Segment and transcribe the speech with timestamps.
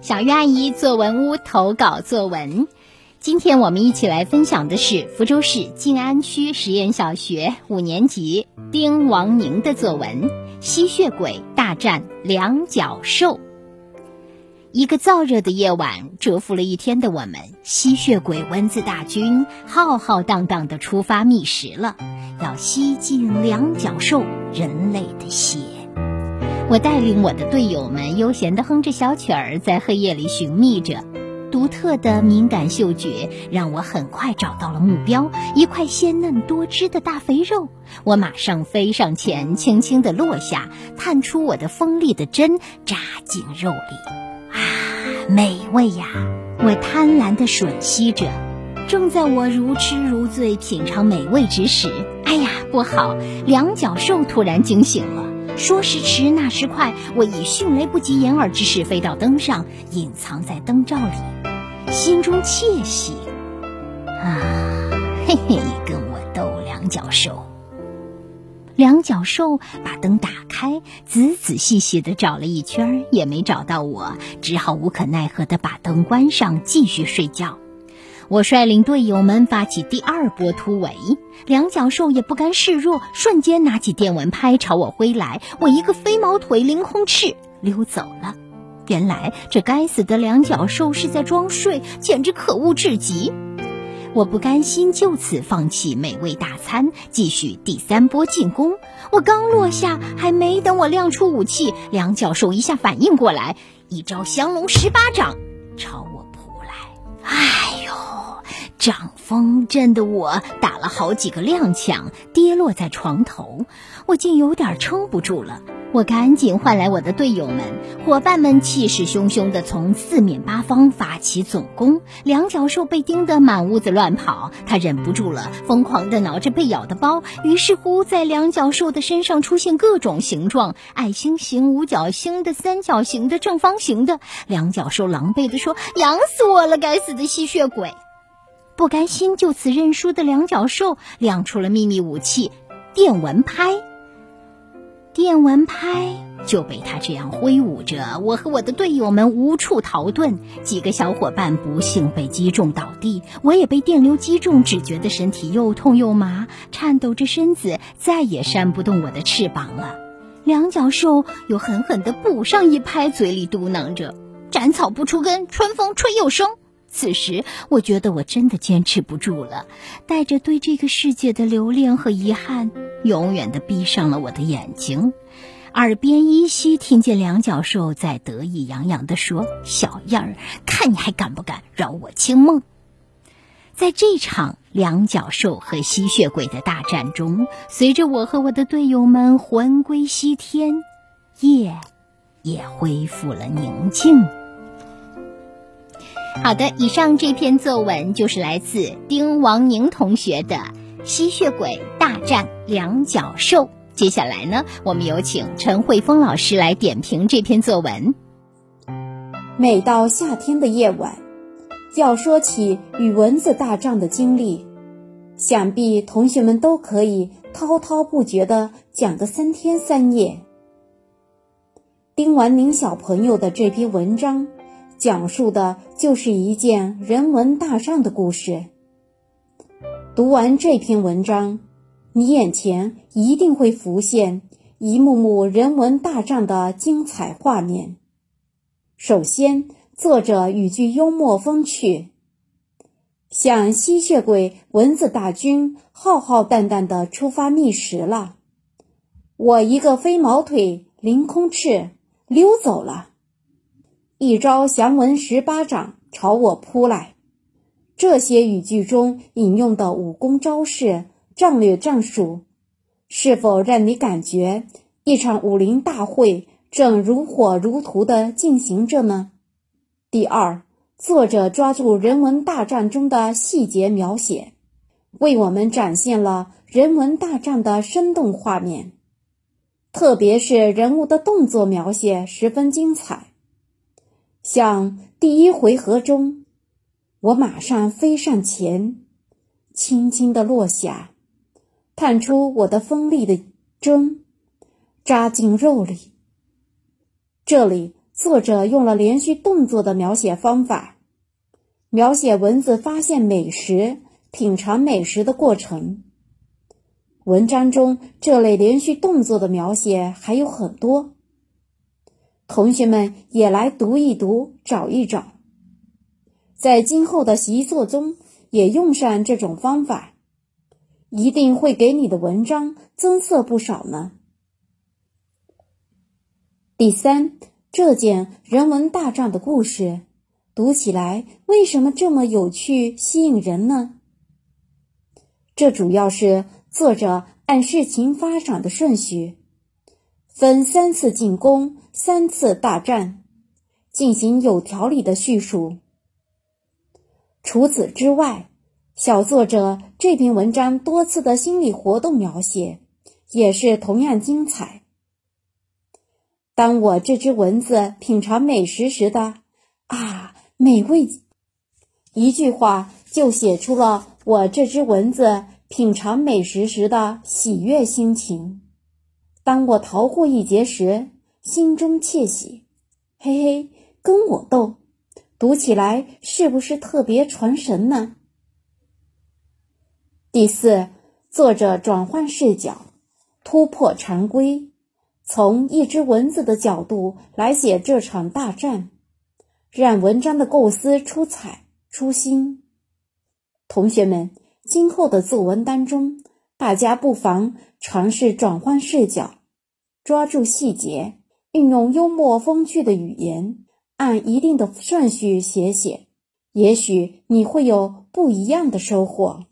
[0.00, 2.68] 小鱼阿姨作文屋投稿作文。
[3.18, 10.22] 今天我们一起来分享的是福州市静安区实验小学五年级丁王宁的作文
[10.60, 13.34] 《吸血鬼大战两脚兽》。
[14.70, 21.96] 一个燥热的夜晚，蛰伏了一天的我们，吸血鬼蚊子大军浩浩荡荡地出发觅食了，
[22.40, 24.22] 要吸尽两脚兽
[24.54, 25.58] 人类的血。
[26.70, 31.02] 我带领我的队友们悠闲地哼着小曲儿，在黑夜里寻觅着。
[31.50, 37.68] 独特的敏感嗅觉让我很快找到了目标，一块鲜嫩多汁的大肥肉。
[38.04, 43.76] 我马上飞上前，轻轻地落下，探出我的锋利的针，扎进肉里。
[44.52, 44.60] 啊，
[45.30, 46.04] 美味呀！
[46.58, 48.26] 我贪婪地吮吸着。
[48.88, 51.90] 正在我如痴如醉品尝美味之时，
[52.26, 53.16] 哎呀，不好！
[53.46, 55.27] 两脚兽突然惊醒了。
[55.58, 63.14] 说时迟，那时快，我以迅雷不及掩耳之势飞到灯上，隐藏在灯罩里，心中窃喜。
[64.06, 64.38] 啊，
[65.26, 67.44] 嘿嘿，跟我斗两脚兽！
[68.76, 77.58] 两脚兽把灯打开，仔仔细细的找了一圈，也没找到我，只好无可奈何的把灯关上，继续睡觉。
[78.28, 80.90] 我率领队友们发起第二波突围，
[81.46, 85.40] 两脚兽也不甘示弱，瞬间拿起电蚊拍朝我挥来。
[85.60, 88.34] 我一个飞毛腿，凌空翅溜走了。
[88.86, 93.32] 原来这该死的两脚兽是在装睡，简直可恶至极。
[94.12, 98.72] 我不甘心就此放弃美味大餐，继续第三波进攻。
[99.10, 103.56] 我刚落下，还没等我亮出武器，两脚兽一下反应过来，
[103.88, 105.36] 一招降龙十八掌
[105.78, 106.74] 朝我扑来。
[107.22, 107.77] 哎呦！
[108.78, 113.66] 掌风震得我打了好几个踉跄，跌落在床头，
[114.06, 115.60] 我竟有点撑不住了。
[115.90, 117.58] 我赶紧唤来我的队友们，
[118.04, 122.02] 伙伴们气势汹汹地从四面八方发起总攻。
[122.22, 127.24] 两脚兽被叮得满屋子乱跑，他忍不住了，疯狂地挠着被咬的包。
[127.42, 134.20] 于是乎，在两脚兽的身上出现各种形状：爱心形、五角星的、三角形的、正方形的。
[134.46, 137.92] 两脚兽狼狈地说：“痒死我了，该死的吸血鬼！”
[138.78, 142.52] 不甘心就此认输的两脚兽亮出了秘密武器——
[142.94, 143.74] 电蚊拍。
[145.12, 146.14] 电蚊拍
[146.46, 150.36] 就被他这样挥舞着，我和我的队友们无处逃遁。
[150.62, 159.96] 几个小伙伴不幸被击中倒地，我也被电流击中，只觉得身体又痛又麻，颤抖着身子，再也扇不动我的翅膀了。
[160.44, 164.14] 两脚兽又狠狠地补上一拍，嘴里嘟囔着
[164.52, 166.46] ：“斩草不除根，春风吹又生。”
[166.98, 169.66] 此时，我觉得我真的坚持不住了，
[170.08, 172.72] 带着对这个世界的留恋和遗憾，
[173.04, 175.12] 永远的闭上了我的眼睛。
[175.74, 182.62] 耳边依稀听见两脚兽在得意洋洋地说：“小样儿，看你还敢不敢扰我清梦！”
[183.74, 190.82] 在这场两角兽和吸血鬼的大战中，随着我和我的队友们魂归西天，
[191.38, 191.78] 夜
[192.42, 194.26] 也恢复了宁静。
[196.42, 200.56] 好的，以上这篇作文就是来自丁王宁同学的
[201.04, 203.64] 《吸血鬼大战两脚兽》。
[203.94, 208.14] 接下来呢，我们有请陈慧峰老师来点评这篇作文。
[209.58, 211.18] 每到夏天的夜晚，
[211.96, 214.64] 要说起与蚊子大战的经历，
[215.36, 220.40] 想必同学们都可以滔滔不绝地讲个三天三夜。
[222.16, 224.46] 丁王宁小朋友的这篇文章。
[224.98, 228.64] 讲述的就是一件人文大战的故事。
[230.16, 231.60] 读完这篇文章，
[232.12, 234.42] 你眼前一定会浮现
[234.78, 237.96] 一幕幕人文大战的精彩画面。
[238.96, 242.08] 首先，作者语句幽默风趣，
[243.30, 248.34] 像吸血鬼蚊子大军浩浩荡荡的出发觅食了，
[249.36, 251.90] 我一个飞毛腿，凌空翅，
[252.26, 253.10] 溜走了。
[254.20, 257.14] 一招降龙十八掌朝我扑来，
[257.96, 261.04] 这些语句中引用的武功招式、
[261.36, 262.40] 战略战术，
[263.08, 264.64] 是否让你感觉
[265.04, 269.30] 一场武林大会正如火如荼地进行着呢？
[270.10, 270.62] 第二，
[270.96, 274.52] 作者抓住人文大战中的细节描写，
[275.20, 278.90] 为我们展现了人文大战的生动画面，
[279.92, 283.27] 特别是人物的动作描写十分精彩。
[284.50, 286.46] 像第一回合中，
[287.20, 288.96] 我马上飞上前，
[289.74, 291.10] 轻轻的落下，
[291.94, 293.44] 探出我的锋利的
[293.78, 294.24] 针，
[295.04, 296.14] 扎进肉里。
[297.44, 300.96] 这里作者用了连续动作的描写方法，
[301.90, 303.98] 描写蚊子发现美食、
[304.30, 306.04] 品尝美食的过程。
[307.24, 311.12] 文章中这类连续动作的描写还有很多，
[312.48, 315.34] 同学们也来读一读、找一找，
[316.56, 318.16] 在今后的习作中
[318.50, 320.14] 也用上这种方法，
[321.10, 324.12] 一定会给你的文章增色不少呢。
[326.76, 327.38] 第三，
[327.70, 330.00] 这件人文大战的故事，
[330.54, 333.94] 读起来为什么这么有趣、吸引人呢？
[335.54, 336.46] 这主要是。
[336.70, 339.38] 作者按事情发展的顺序，
[340.26, 343.24] 分三次进攻、三次大战，
[343.90, 345.78] 进行有条理的叙述。
[347.42, 348.48] 除此之外，
[348.94, 352.78] 小作者这篇文章多次的心理活动描写
[353.32, 354.82] 也是同样精彩。
[356.54, 359.34] 当我这只蚊子品尝美食时的
[359.88, 361.08] 啊美味，
[362.14, 365.46] 一句话就写出了我这只蚊子。
[365.66, 368.62] 品尝美食时的喜悦心情，
[369.44, 371.10] 当我逃过一劫时，
[371.48, 372.66] 心中窃喜。
[373.16, 373.70] 嘿嘿，
[374.02, 374.74] 跟我斗，
[375.38, 378.16] 读起来是不是特别传神呢？
[380.30, 380.88] 第四，
[381.30, 382.92] 作者转换视角，
[383.44, 384.70] 突破常规，
[385.24, 388.90] 从一只蚊子的角度来写这场大战，
[389.70, 392.62] 让文章的构思出彩出新。
[393.68, 394.30] 同学们。
[394.64, 396.22] 今后的作文当中，
[396.58, 399.36] 大家不妨尝试转换视角，
[400.04, 401.14] 抓住细节，
[401.52, 403.64] 运用幽默风趣的语言，
[403.96, 406.08] 按一定的顺序写写，
[406.52, 409.44] 也许你会有不一样的收获。